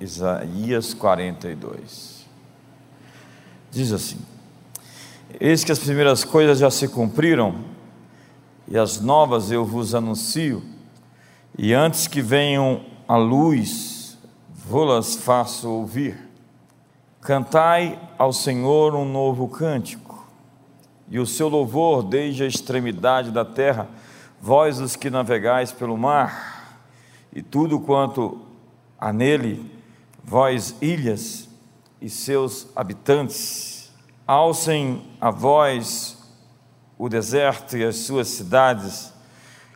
Isaías 0.00 0.94
42. 0.94 2.26
Diz 3.70 3.92
assim: 3.92 4.18
Eis 5.38 5.62
que 5.62 5.70
as 5.70 5.78
primeiras 5.78 6.24
coisas 6.24 6.58
já 6.58 6.70
se 6.70 6.88
cumpriram, 6.88 7.56
e 8.66 8.78
as 8.78 8.98
novas 9.00 9.50
eu 9.50 9.64
vos 9.64 9.94
anuncio, 9.94 10.62
e 11.56 11.74
antes 11.74 12.06
que 12.06 12.22
venham 12.22 12.82
a 13.06 13.16
luz, 13.16 14.16
vou-las 14.48 15.16
faço 15.16 15.68
ouvir. 15.68 16.18
Cantai 17.20 18.00
ao 18.16 18.32
Senhor 18.32 18.94
um 18.94 19.04
novo 19.04 19.46
cântico, 19.48 20.26
e 21.10 21.18
o 21.18 21.26
seu 21.26 21.48
louvor 21.48 22.02
desde 22.02 22.42
a 22.44 22.46
extremidade 22.46 23.30
da 23.30 23.44
terra, 23.44 23.86
vós 24.40 24.80
os 24.80 24.96
que 24.96 25.10
navegais 25.10 25.70
pelo 25.70 25.98
mar, 25.98 26.78
e 27.30 27.42
tudo 27.42 27.78
quanto 27.78 28.40
há 28.98 29.12
nele, 29.12 29.79
vós 30.30 30.76
ilhas 30.80 31.48
e 32.00 32.08
seus 32.08 32.68
habitantes, 32.76 33.92
alcem 34.24 35.02
a 35.20 35.28
voz 35.28 36.16
o 36.96 37.08
deserto 37.08 37.76
e 37.76 37.84
as 37.84 37.96
suas 37.96 38.28
cidades, 38.28 39.12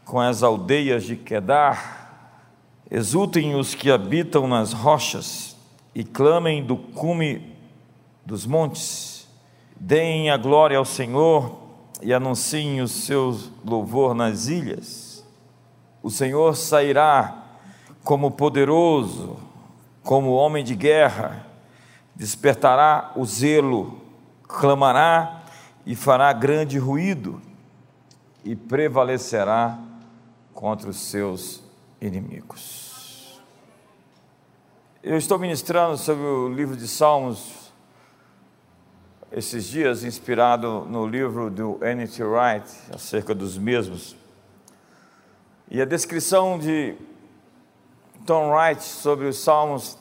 com 0.05 0.21
as 0.21 0.45
aldeias 0.45 1.03
de 1.03 1.17
Quedar, 1.17 2.79
exultem 2.89 3.57
os 3.57 3.75
que 3.75 3.91
habitam 3.91 4.47
nas 4.47 4.73
rochas 4.73 5.57
e 5.93 6.05
clamem 6.05 6.65
do 6.65 6.77
cume 6.77 7.57
dos 8.25 8.47
montes, 8.47 9.29
deem 9.75 10.31
a 10.31 10.37
glória 10.37 10.79
ao 10.79 10.84
Senhor 10.84 11.59
e 12.01 12.15
anunciem 12.15 12.81
o 12.81 12.87
seu 12.87 13.37
louvor 13.65 14.15
nas 14.15 14.47
ilhas. 14.47 15.27
O 16.01 16.11
Senhor 16.11 16.55
sairá 16.55 17.43
como 18.05 18.31
poderoso, 18.31 19.53
como 20.05 20.33
homem 20.33 20.63
de 20.63 20.77
guerra, 20.77 21.47
despertará 22.15 23.12
o 23.17 23.25
zelo, 23.25 24.01
clamará 24.47 25.42
e 25.84 25.97
fará 25.97 26.33
grande 26.33 26.78
ruído 26.78 27.41
e 28.45 28.55
prevalecerá 28.55 29.78
contra 30.53 30.91
os 30.91 30.98
seus 30.98 31.65
inimigos. 32.01 33.43
Eu 35.03 35.17
estou 35.17 35.39
ministrando 35.39 35.97
sobre 35.97 36.25
o 36.25 36.48
livro 36.48 36.77
de 36.77 36.87
Salmos 36.87 37.73
esses 39.33 39.65
dias, 39.65 40.05
inspirado 40.05 40.87
no 40.89 41.06
livro 41.06 41.50
do 41.50 41.84
N.T. 41.84 42.23
Wright, 42.23 42.71
acerca 42.95 43.34
dos 43.34 43.59
mesmos. 43.59 44.15
E 45.69 45.83
a 45.83 45.84
descrição 45.84 46.56
de 46.59 46.95
Tom 48.25 48.50
Wright 48.50 48.83
sobre 48.83 49.27
os 49.27 49.39
Salmos, 49.39 49.98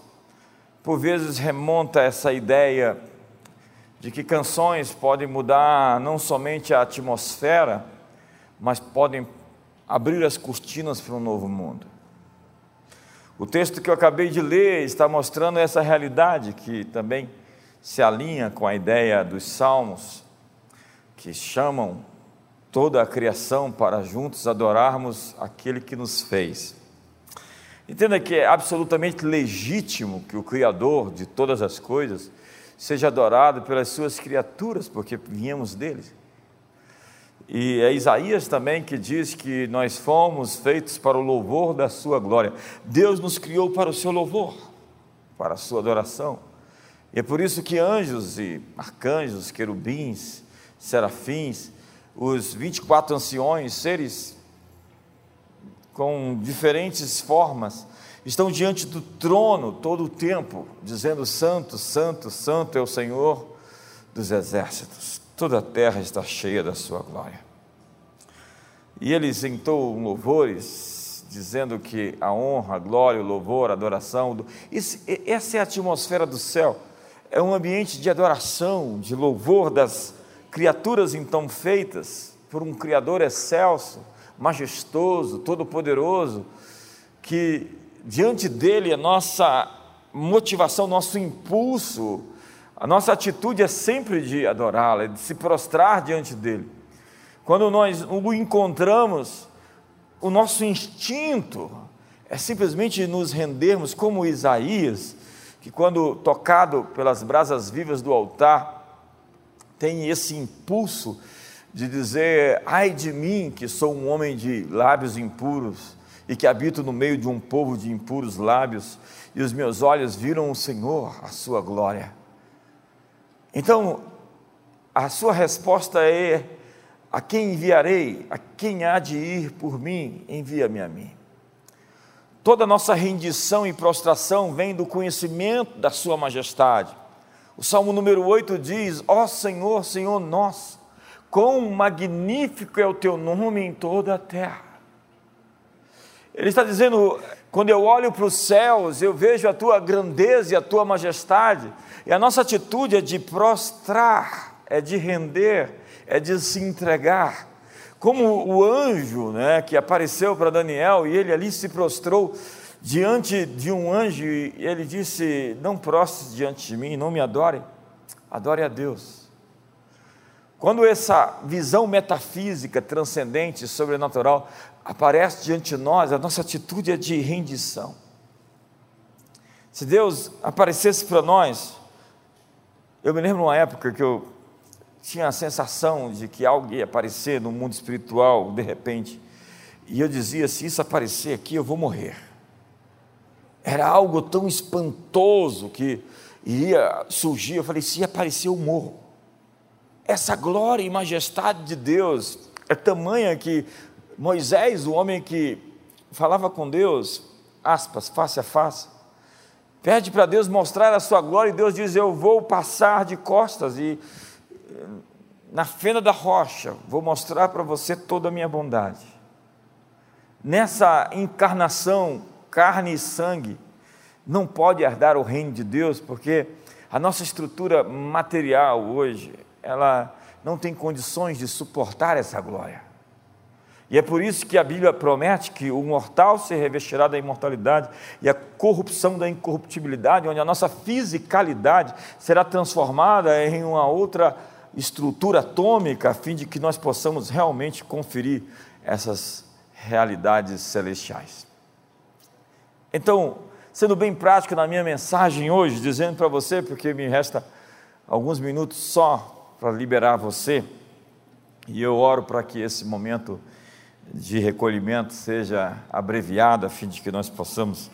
por 0.84 1.00
vezes 1.00 1.38
remonta 1.38 2.02
essa 2.02 2.34
ideia 2.34 2.98
de 4.02 4.12
que 4.12 4.22
canções 4.22 4.92
podem 4.92 5.26
mudar 5.26 5.98
não 6.02 6.20
somente 6.20 6.74
a 6.74 6.82
atmosfera, 6.82 7.86
mas 8.60 8.82
podem 8.82 9.26
abrir 9.88 10.24
as 10.26 10.36
cortinas 10.36 11.00
para 11.00 11.16
um 11.16 11.22
novo 11.22 11.48
mundo. 11.48 11.88
O 13.40 13.46
texto 13.46 13.82
que 13.82 13.90
eu 13.90 13.94
acabei 13.94 14.30
de 14.30 14.42
ler 14.42 14.84
está 14.84 15.08
mostrando 15.08 15.58
essa 15.58 15.80
realidade 15.80 16.52
que 16.52 16.84
também 16.84 17.30
se 17.82 18.02
alinha 18.02 18.50
com 18.50 18.68
a 18.68 18.76
ideia 18.76 19.24
dos 19.24 19.44
salmos, 19.44 20.22
que 21.16 21.34
chamam 21.34 22.06
toda 22.72 23.02
a 23.02 23.06
criação 23.06 23.72
para 23.72 24.04
juntos 24.04 24.48
adorarmos 24.48 25.34
aquele 25.40 25.80
que 25.80 25.96
nos 25.96 26.22
fez. 26.22 26.83
Entenda 27.88 28.20
que 28.20 28.36
é 28.36 28.48
absolutamente 28.48 29.26
legítimo 29.26 30.24
que 30.30 30.38
o 30.38 30.44
Criador 30.44 31.12
de 31.12 31.26
todas 31.26 31.62
as 31.62 31.80
coisas 31.80 32.32
seja 32.78 33.08
adorado 33.08 33.62
pelas 33.64 33.90
suas 33.90 34.20
criaturas, 34.20 34.88
porque 34.88 35.18
viemos 35.18 35.76
dele. 35.76 36.04
E 37.48 37.82
é 37.82 37.92
Isaías 37.92 38.48
também 38.48 38.82
que 38.82 38.98
diz 38.98 39.36
que 39.36 39.68
nós 39.68 39.98
fomos 39.98 40.56
feitos 40.56 40.98
para 40.98 41.18
o 41.18 41.22
louvor 41.22 41.74
da 41.74 41.90
sua 41.90 42.20
glória. 42.20 42.54
Deus 42.86 43.20
nos 43.20 43.38
criou 43.38 43.70
para 43.70 43.90
o 43.90 43.94
seu 43.94 44.12
louvor, 44.12 44.56
para 45.38 45.56
a 45.56 45.58
sua 45.58 45.80
adoração. 45.80 46.40
E 47.14 47.20
é 47.20 47.24
por 47.24 47.42
isso 47.42 47.62
que 47.62 47.78
anjos 47.78 48.40
e 48.40 48.62
arcanjos, 48.78 49.52
querubins, 49.52 50.42
serafins, 50.80 51.72
os 52.16 52.54
24 52.54 53.16
anciões, 53.16 53.74
seres 53.74 54.38
com 55.94 56.40
diferentes 56.42 57.22
formas, 57.22 57.86
estão 58.26 58.52
diante 58.52 58.86
do 58.86 59.02
trono 59.02 59.72
todo 59.72 60.06
o 60.06 60.10
tempo, 60.10 60.68
dizendo: 60.82 61.26
Santo, 61.26 61.78
Santo, 61.78 62.30
Santo 62.30 62.78
é 62.78 62.82
o 62.82 62.88
Senhor 62.88 63.46
dos 64.14 64.32
exércitos, 64.32 65.22
toda 65.36 65.60
a 65.60 65.62
terra 65.62 66.02
está 66.02 66.24
cheia 66.24 66.64
da 66.64 66.76
sua 66.76 67.00
glória. 67.00 67.40
E 69.02 69.12
ele 69.12 69.34
sentou 69.34 70.00
louvores, 70.00 71.26
dizendo 71.30 71.80
que 71.80 72.16
a 72.22 72.32
honra, 72.32 72.76
a 72.76 72.80
glória, 72.80 73.20
o 73.20 73.26
louvor, 73.26 73.70
a 73.70 73.74
adoração, 73.74 74.46
essa 75.26 75.58
é 75.58 75.60
a 75.60 75.64
atmosfera 75.64 76.26
do 76.26 76.38
céu, 76.38 76.78
é 77.32 77.42
um 77.42 77.54
ambiente 77.54 78.00
de 78.00 78.10
adoração, 78.10 79.00
de 79.00 79.16
louvor 79.16 79.72
das 79.72 80.14
criaturas 80.52 81.16
então 81.16 81.50
feitas 81.50 82.38
por 82.50 82.62
um 82.62 82.74
Criador 82.76 83.22
excelso 83.22 84.00
majestoso, 84.38 85.40
todo-poderoso, 85.40 86.46
que 87.22 87.68
diante 88.04 88.50
dele 88.50 88.94
a 88.94 88.98
nossa 88.98 89.70
motivação, 90.12 90.88
nosso 90.88 91.18
impulso, 91.18 92.24
a 92.76 92.86
nossa 92.86 93.14
atitude 93.14 93.64
é 93.64 93.68
sempre 93.68 94.22
de 94.22 94.46
adorá-lo, 94.46 95.04
é 95.04 95.08
de 95.08 95.20
se 95.20 95.36
prostrar 95.36 96.02
diante 96.02 96.36
dele. 96.36 96.70
Quando 97.46 97.70
nós 97.70 98.04
o 98.04 98.34
encontramos, 98.34 99.48
o 100.20 100.30
nosso 100.30 100.64
instinto 100.64 101.72
é 102.30 102.38
simplesmente 102.38 103.06
nos 103.08 103.32
rendermos, 103.32 103.94
como 103.94 104.26
Isaías, 104.26 105.16
que 105.62 105.72
quando 105.72 106.16
tocado 106.16 106.86
pelas 106.96 107.24
brasas 107.24 107.70
vivas 107.70 108.02
do 108.02 108.12
altar, 108.12 108.82
tem 109.78 110.10
esse 110.10 110.36
impulso 110.36 111.20
de 111.74 111.88
dizer: 111.88 112.62
ai 112.66 112.92
de 112.92 113.12
mim, 113.12 113.52
que 113.54 113.68
sou 113.68 113.94
um 113.94 114.08
homem 114.10 114.36
de 114.36 114.64
lábios 114.70 115.18
impuros 115.18 115.96
e 116.28 116.36
que 116.36 116.48
habito 116.48 116.84
no 116.84 116.94
meio 116.94 117.18
de 117.18 117.28
um 117.28 117.40
povo 117.40 117.78
de 117.78 117.92
impuros 117.92 118.38
lábios, 118.38 118.98
e 119.36 119.42
os 119.42 119.52
meus 119.52 119.82
olhos 119.82 120.16
viram 120.16 120.50
o 120.50 120.56
Senhor, 120.56 121.20
a 121.24 121.28
sua 121.28 121.60
glória. 121.60 122.14
Então, 123.54 124.04
a 124.94 125.10
sua 125.10 125.34
resposta 125.34 126.00
é: 126.02 126.46
a 127.12 127.20
quem 127.20 127.54
enviarei? 127.54 128.26
A 128.30 128.38
quem 128.38 128.84
há 128.84 129.00
de 129.00 129.18
ir 129.18 129.52
por 129.52 129.80
mim? 129.80 130.24
Envia-me 130.28 130.82
a 130.82 130.88
mim. 130.88 131.12
Toda 132.44 132.68
nossa 132.68 132.94
rendição 132.94 133.66
e 133.66 133.72
prostração 133.72 134.54
vem 134.54 134.76
do 134.76 134.86
conhecimento 134.86 135.78
da 135.78 135.90
Sua 135.90 136.18
majestade. 136.18 136.94
O 137.56 137.64
Salmo 137.64 137.94
número 137.94 138.26
8 138.26 138.58
diz: 138.60 139.04
Ó 139.08 139.26
Senhor, 139.28 139.86
Senhor 139.86 140.20
nosso, 140.20 140.80
quão 141.34 141.62
magnífico 141.72 142.80
é 142.80 142.86
o 142.86 142.94
teu 142.94 143.18
nome 143.18 143.60
em 143.60 143.74
toda 143.74 144.14
a 144.14 144.20
terra. 144.20 144.62
Ele 146.32 146.50
está 146.50 146.64
dizendo: 146.64 147.20
quando 147.50 147.72
eu 147.72 147.82
olho 147.82 148.12
para 148.12 148.24
os 148.24 148.36
céus, 148.36 149.02
eu 149.02 149.16
vejo 149.16 149.50
a 149.50 149.54
tua 149.54 149.80
grandeza 149.80 150.54
e 150.54 150.56
a 150.56 150.62
tua 150.62 150.86
majestade, 150.86 151.74
e 152.06 152.14
a 152.14 152.20
nossa 152.20 152.42
atitude 152.42 152.98
é 152.98 153.02
de 153.02 153.18
prostrar, 153.18 154.62
é 154.68 154.80
de 154.80 154.96
render, 154.96 155.72
é 156.06 156.20
de 156.20 156.40
se 156.40 156.60
entregar. 156.60 157.48
Como 158.00 158.48
o 158.48 158.64
anjo 158.64 159.32
né, 159.32 159.64
que 159.64 159.76
apareceu 159.76 160.36
para 160.36 160.52
Daniel 160.52 161.08
e 161.08 161.18
ele 161.18 161.34
ali 161.34 161.52
se 161.52 161.68
prostrou 161.68 162.36
diante 162.80 163.44
de 163.44 163.72
um 163.72 163.92
anjo 163.92 164.24
e 164.24 164.54
ele 164.60 164.86
disse: 164.86 165.58
Não 165.64 165.80
prostre 165.80 166.36
diante 166.36 166.68
de 166.68 166.78
mim, 166.78 166.96
não 166.96 167.10
me 167.10 167.20
adore, 167.20 167.60
adore 168.30 168.62
a 168.62 168.68
Deus. 168.68 169.23
Quando 170.64 170.86
essa 170.86 171.42
visão 171.44 171.86
metafísica, 171.86 172.82
transcendente, 172.82 173.68
sobrenatural 173.68 174.50
aparece 174.86 175.44
diante 175.44 175.76
de 175.76 175.84
nós, 175.84 176.14
a 176.14 176.18
nossa 176.18 176.40
atitude 176.40 176.90
é 176.90 176.96
de 176.96 177.18
rendição. 177.18 177.94
Se 179.74 179.86
Deus 179.86 180.32
aparecesse 180.42 181.04
para 181.04 181.22
nós, 181.22 181.76
eu 183.04 183.14
me 183.14 183.20
lembro 183.20 183.44
uma 183.44 183.58
época 183.58 183.92
que 183.92 184.02
eu 184.02 184.26
tinha 185.02 185.28
a 185.28 185.34
sensação 185.34 186.14
de 186.14 186.30
que 186.30 186.46
algo 186.46 186.74
ia 186.74 186.86
aparecer 186.86 187.42
no 187.42 187.52
mundo 187.52 187.74
espiritual 187.74 188.54
de 188.54 188.62
repente, 188.62 189.20
e 189.86 190.00
eu 190.00 190.08
dizia: 190.08 190.48
se 190.48 190.66
isso 190.66 190.82
aparecer 190.82 191.34
aqui, 191.34 191.56
eu 191.56 191.64
vou 191.66 191.76
morrer. 191.76 192.16
Era 193.66 193.86
algo 193.86 194.22
tão 194.22 194.48
espantoso 194.48 195.68
que 195.68 196.02
iria 196.46 197.06
surgir. 197.10 197.56
Eu 197.56 197.66
falei: 197.66 197.82
se 197.82 198.02
aparecer, 198.02 198.48
eu 198.48 198.56
morro. 198.56 199.03
Essa 200.06 200.36
glória 200.36 200.84
e 200.84 200.90
majestade 200.90 201.64
de 201.64 201.76
Deus 201.76 202.38
é 202.68 202.76
tamanha 202.76 203.36
que 203.36 203.66
Moisés, 204.18 204.86
o 204.86 204.94
homem 204.94 205.22
que 205.22 205.58
falava 206.12 206.50
com 206.50 206.70
Deus, 206.70 207.24
aspas, 207.64 208.10
face 208.10 208.40
a 208.40 208.44
face, 208.44 208.88
Pede 209.84 210.12
para 210.12 210.26
Deus 210.26 210.48
mostrar 210.48 210.94
a 210.94 211.00
sua 211.02 211.20
glória 211.20 211.50
e 211.50 211.54
Deus 211.54 211.74
diz: 211.74 211.94
Eu 211.94 212.14
vou 212.14 212.42
passar 212.42 213.04
de 213.04 213.18
costas 213.18 213.78
e 213.78 214.00
na 215.52 215.66
fenda 215.66 216.00
da 216.02 216.12
rocha 216.12 216.74
vou 216.88 217.02
mostrar 217.02 217.50
para 217.50 217.62
você 217.64 217.94
toda 217.94 218.30
a 218.30 218.32
minha 218.32 218.48
bondade. 218.48 219.06
Nessa 220.42 221.10
encarnação, 221.12 222.24
carne 222.50 222.94
e 222.94 222.98
sangue, 222.98 223.60
não 224.26 224.48
pode 224.48 224.84
herdar 224.84 225.18
o 225.18 225.22
reino 225.22 225.52
de 225.52 225.66
Deus, 225.66 226.00
porque 226.00 226.48
a 226.90 226.98
nossa 226.98 227.22
estrutura 227.22 227.84
material 227.84 228.86
hoje, 228.86 229.34
ela 229.64 230.14
não 230.44 230.58
tem 230.58 230.76
condições 230.76 231.38
de 231.38 231.48
suportar 231.48 232.18
essa 232.18 232.40
glória. 232.42 232.82
E 233.90 233.98
é 233.98 234.02
por 234.02 234.24
isso 234.24 234.46
que 234.46 234.58
a 234.58 234.64
Bíblia 234.64 234.92
promete 234.92 235.52
que 235.52 235.72
o 235.72 235.82
mortal 235.84 236.38
se 236.38 236.56
revestirá 236.56 237.08
da 237.08 237.18
imortalidade 237.18 237.90
e 238.22 238.28
a 238.28 238.34
corrupção 238.34 239.18
da 239.18 239.30
incorruptibilidade, 239.30 240.28
onde 240.28 240.40
a 240.40 240.46
nossa 240.46 240.68
fisicalidade 240.68 241.94
será 242.18 242.44
transformada 242.44 243.46
em 243.46 243.64
uma 243.64 243.86
outra 243.86 244.36
estrutura 244.76 245.40
atômica, 245.40 246.10
a 246.10 246.14
fim 246.14 246.36
de 246.36 246.46
que 246.46 246.60
nós 246.60 246.78
possamos 246.78 247.30
realmente 247.30 247.84
conferir 247.84 248.42
essas 248.84 249.46
realidades 249.74 250.62
celestiais. 250.62 251.46
Então, 252.92 253.38
sendo 253.72 253.96
bem 253.96 254.14
prático 254.14 254.56
na 254.56 254.66
minha 254.66 254.84
mensagem 254.84 255.52
hoje, 255.52 255.80
dizendo 255.80 256.18
para 256.18 256.28
você, 256.28 256.62
porque 256.62 256.94
me 256.94 257.08
resta 257.08 257.46
alguns 258.08 258.40
minutos 258.40 258.78
só 258.78 259.43
para 259.64 259.72
liberar 259.72 260.18
você, 260.18 260.62
e 261.70 261.82
eu 261.82 261.96
oro 261.96 262.24
para 262.24 262.44
que 262.44 262.60
esse 262.60 262.84
momento 262.84 263.40
de 264.14 264.38
recolhimento 264.38 265.14
seja 265.14 265.78
abreviado, 265.90 266.66
a 266.66 266.70
fim 266.70 266.86
de 266.86 267.02
que 267.02 267.10
nós 267.10 267.30
possamos 267.30 267.90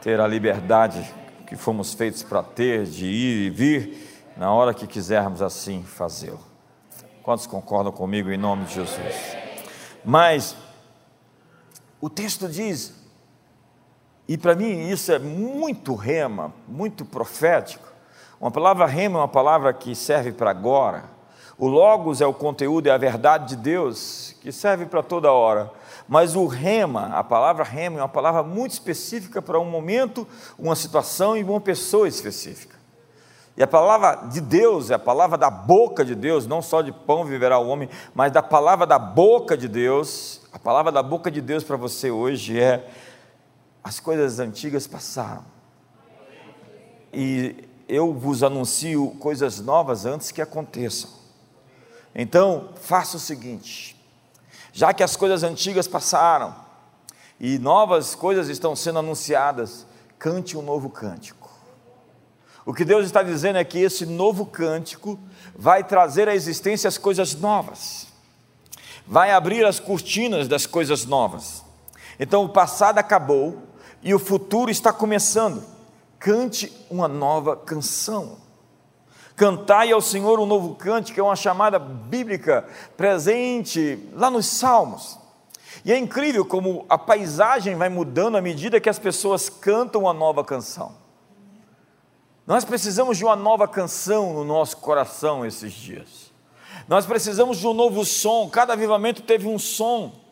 ter 0.00 0.18
a 0.18 0.26
liberdade 0.26 1.04
que 1.46 1.56
fomos 1.56 1.92
feitos 1.92 2.22
para 2.22 2.42
ter, 2.42 2.86
de 2.86 3.04
ir 3.04 3.46
e 3.46 3.50
vir, 3.50 4.32
na 4.34 4.50
hora 4.50 4.72
que 4.72 4.86
quisermos 4.86 5.42
assim 5.42 5.82
fazê-lo. 5.82 6.40
Quantos 7.22 7.46
concordam 7.46 7.92
comigo 7.92 8.30
em 8.30 8.38
nome 8.38 8.64
de 8.64 8.72
Jesus? 8.72 9.36
Mas, 10.02 10.56
o 12.00 12.08
texto 12.08 12.48
diz, 12.48 12.94
e 14.26 14.38
para 14.38 14.54
mim 14.54 14.88
isso 14.88 15.12
é 15.12 15.18
muito 15.18 15.94
rema, 15.94 16.50
muito 16.66 17.04
profético. 17.04 17.92
Uma 18.44 18.50
palavra 18.50 18.84
rema 18.84 19.20
é 19.20 19.22
uma 19.22 19.26
palavra 19.26 19.72
que 19.72 19.94
serve 19.94 20.30
para 20.30 20.50
agora. 20.50 21.04
O 21.56 21.66
logos 21.66 22.20
é 22.20 22.26
o 22.26 22.34
conteúdo, 22.34 22.88
é 22.88 22.90
a 22.90 22.98
verdade 22.98 23.48
de 23.48 23.56
Deus, 23.56 24.36
que 24.42 24.52
serve 24.52 24.84
para 24.84 25.02
toda 25.02 25.32
hora. 25.32 25.72
Mas 26.06 26.36
o 26.36 26.46
rema, 26.46 27.06
a 27.14 27.24
palavra 27.24 27.64
rema 27.64 28.00
é 28.00 28.02
uma 28.02 28.08
palavra 28.08 28.42
muito 28.42 28.72
específica 28.72 29.40
para 29.40 29.58
um 29.58 29.64
momento, 29.64 30.28
uma 30.58 30.76
situação 30.76 31.34
e 31.34 31.42
uma 31.42 31.58
pessoa 31.58 32.06
específica. 32.06 32.76
E 33.56 33.62
a 33.62 33.66
palavra 33.66 34.26
de 34.26 34.42
Deus 34.42 34.90
é 34.90 34.94
a 34.94 34.98
palavra 34.98 35.38
da 35.38 35.48
boca 35.48 36.04
de 36.04 36.14
Deus, 36.14 36.46
não 36.46 36.60
só 36.60 36.82
de 36.82 36.92
pão 36.92 37.24
viverá 37.24 37.58
o 37.58 37.66
homem, 37.66 37.88
mas 38.14 38.30
da 38.30 38.42
palavra 38.42 38.86
da 38.86 38.98
boca 38.98 39.56
de 39.56 39.68
Deus. 39.68 40.42
A 40.52 40.58
palavra 40.58 40.92
da 40.92 41.02
boca 41.02 41.30
de 41.30 41.40
Deus 41.40 41.64
para 41.64 41.78
você 41.78 42.10
hoje 42.10 42.60
é 42.60 42.90
as 43.82 43.98
coisas 43.98 44.38
antigas 44.38 44.86
passaram. 44.86 45.46
E 47.10 47.72
eu 47.88 48.12
vos 48.12 48.42
anuncio 48.42 49.10
coisas 49.18 49.60
novas 49.60 50.06
antes 50.06 50.30
que 50.30 50.42
aconteçam. 50.42 51.10
Então, 52.14 52.70
faça 52.80 53.16
o 53.16 53.20
seguinte: 53.20 53.96
já 54.72 54.92
que 54.92 55.02
as 55.02 55.16
coisas 55.16 55.42
antigas 55.42 55.88
passaram 55.88 56.54
e 57.38 57.58
novas 57.58 58.14
coisas 58.14 58.48
estão 58.48 58.74
sendo 58.74 59.00
anunciadas, 59.00 59.86
cante 60.18 60.56
um 60.56 60.62
novo 60.62 60.88
cântico. 60.88 61.50
O 62.66 62.72
que 62.72 62.84
Deus 62.84 63.04
está 63.04 63.22
dizendo 63.22 63.58
é 63.58 63.64
que 63.64 63.78
esse 63.78 64.06
novo 64.06 64.46
cântico 64.46 65.18
vai 65.54 65.84
trazer 65.84 66.28
à 66.28 66.34
existência 66.34 66.88
as 66.88 66.96
coisas 66.96 67.34
novas, 67.34 68.06
vai 69.06 69.32
abrir 69.32 69.66
as 69.66 69.78
cortinas 69.78 70.48
das 70.48 70.66
coisas 70.66 71.04
novas. 71.04 71.62
Então, 72.18 72.44
o 72.44 72.48
passado 72.48 72.98
acabou, 72.98 73.62
e 74.04 74.14
o 74.14 74.18
futuro 74.18 74.70
está 74.70 74.92
começando. 74.92 75.73
Cante 76.24 76.72
uma 76.88 77.06
nova 77.06 77.54
canção. 77.54 78.38
Cantai 79.36 79.92
ao 79.92 80.00
Senhor 80.00 80.40
um 80.40 80.46
novo 80.46 80.74
cântico, 80.74 81.20
é 81.20 81.22
uma 81.22 81.36
chamada 81.36 81.78
bíblica 81.78 82.66
presente 82.96 84.08
lá 84.14 84.30
nos 84.30 84.46
Salmos. 84.46 85.18
E 85.84 85.92
é 85.92 85.98
incrível 85.98 86.42
como 86.46 86.86
a 86.88 86.96
paisagem 86.96 87.76
vai 87.76 87.90
mudando 87.90 88.38
à 88.38 88.40
medida 88.40 88.80
que 88.80 88.88
as 88.88 88.98
pessoas 88.98 89.50
cantam 89.50 90.04
uma 90.04 90.14
nova 90.14 90.42
canção. 90.42 90.94
Nós 92.46 92.64
precisamos 92.64 93.18
de 93.18 93.24
uma 93.26 93.36
nova 93.36 93.68
canção 93.68 94.32
no 94.32 94.44
nosso 94.44 94.78
coração 94.78 95.44
esses 95.44 95.74
dias. 95.74 96.32
Nós 96.88 97.04
precisamos 97.04 97.58
de 97.58 97.66
um 97.66 97.74
novo 97.74 98.02
som. 98.02 98.48
Cada 98.48 98.72
avivamento 98.72 99.20
teve 99.20 99.46
um 99.46 99.58
som. 99.58 100.23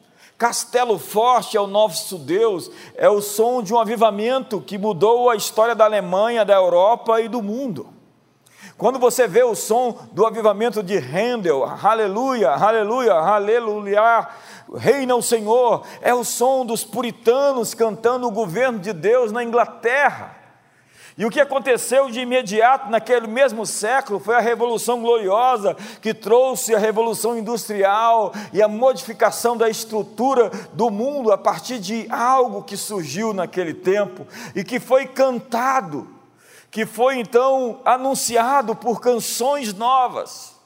Castelo 0.43 0.99
Forte 0.99 1.57
é 1.57 1.61
o 1.61 1.69
nosso 1.69 2.19
Deus, 2.19 2.69
é 2.97 3.09
o 3.09 3.23
som 3.23 3.63
de 3.63 3.73
um 3.73 3.79
avivamento 3.79 4.61
que 4.61 4.77
mudou 4.77 5.31
a 5.31 5.37
história 5.37 5.73
da 5.73 5.85
Alemanha, 5.85 6.45
da 6.45 6.55
Europa 6.55 7.21
e 7.21 7.29
do 7.29 7.41
mundo. 7.41 7.87
Quando 8.77 8.99
você 8.99 9.29
vê 9.29 9.45
o 9.45 9.55
som 9.55 9.97
do 10.11 10.27
avivamento 10.27 10.83
de 10.83 10.99
Handel, 10.99 11.63
aleluia, 11.81 12.51
aleluia, 12.51 13.13
aleluia, 13.13 14.29
reina 14.75 15.15
o 15.15 15.23
Senhor, 15.23 15.87
é 16.01 16.13
o 16.13 16.25
som 16.25 16.67
dos 16.67 16.83
puritanos 16.83 17.73
cantando 17.73 18.27
o 18.27 18.33
governo 18.33 18.81
de 18.81 18.93
Deus 18.93 19.31
na 19.31 19.45
Inglaterra. 19.45 20.42
E 21.23 21.25
o 21.25 21.31
que 21.31 21.41
aconteceu 21.41 22.11
de 22.11 22.19
imediato 22.19 22.91
naquele 22.91 23.29
mesmo 23.29 23.65
século 23.65 24.19
foi 24.19 24.35
a 24.35 24.41
Revolução 24.41 25.01
Gloriosa, 25.01 25.77
que 26.01 26.13
trouxe 26.13 26.75
a 26.75 26.79
Revolução 26.81 27.39
Industrial 27.39 28.33
e 28.53 28.61
a 28.61 28.67
modificação 28.67 29.57
da 29.57 29.71
estrutura 29.71 30.51
do 30.73 30.91
mundo 30.91 31.31
a 31.31 31.39
partir 31.39 31.79
de 31.79 32.09
algo 32.11 32.65
que 32.65 32.77
surgiu 32.77 33.33
naquele 33.33 33.73
tempo 33.73 34.27
e 34.53 34.65
que 34.65 34.81
foi 34.81 35.07
cantado, 35.07 36.09
que 36.73 36.85
foi 36.85 37.21
então 37.21 37.79
anunciado 37.85 38.75
por 38.75 39.01
canções 39.01 39.73
novas. 39.73 40.57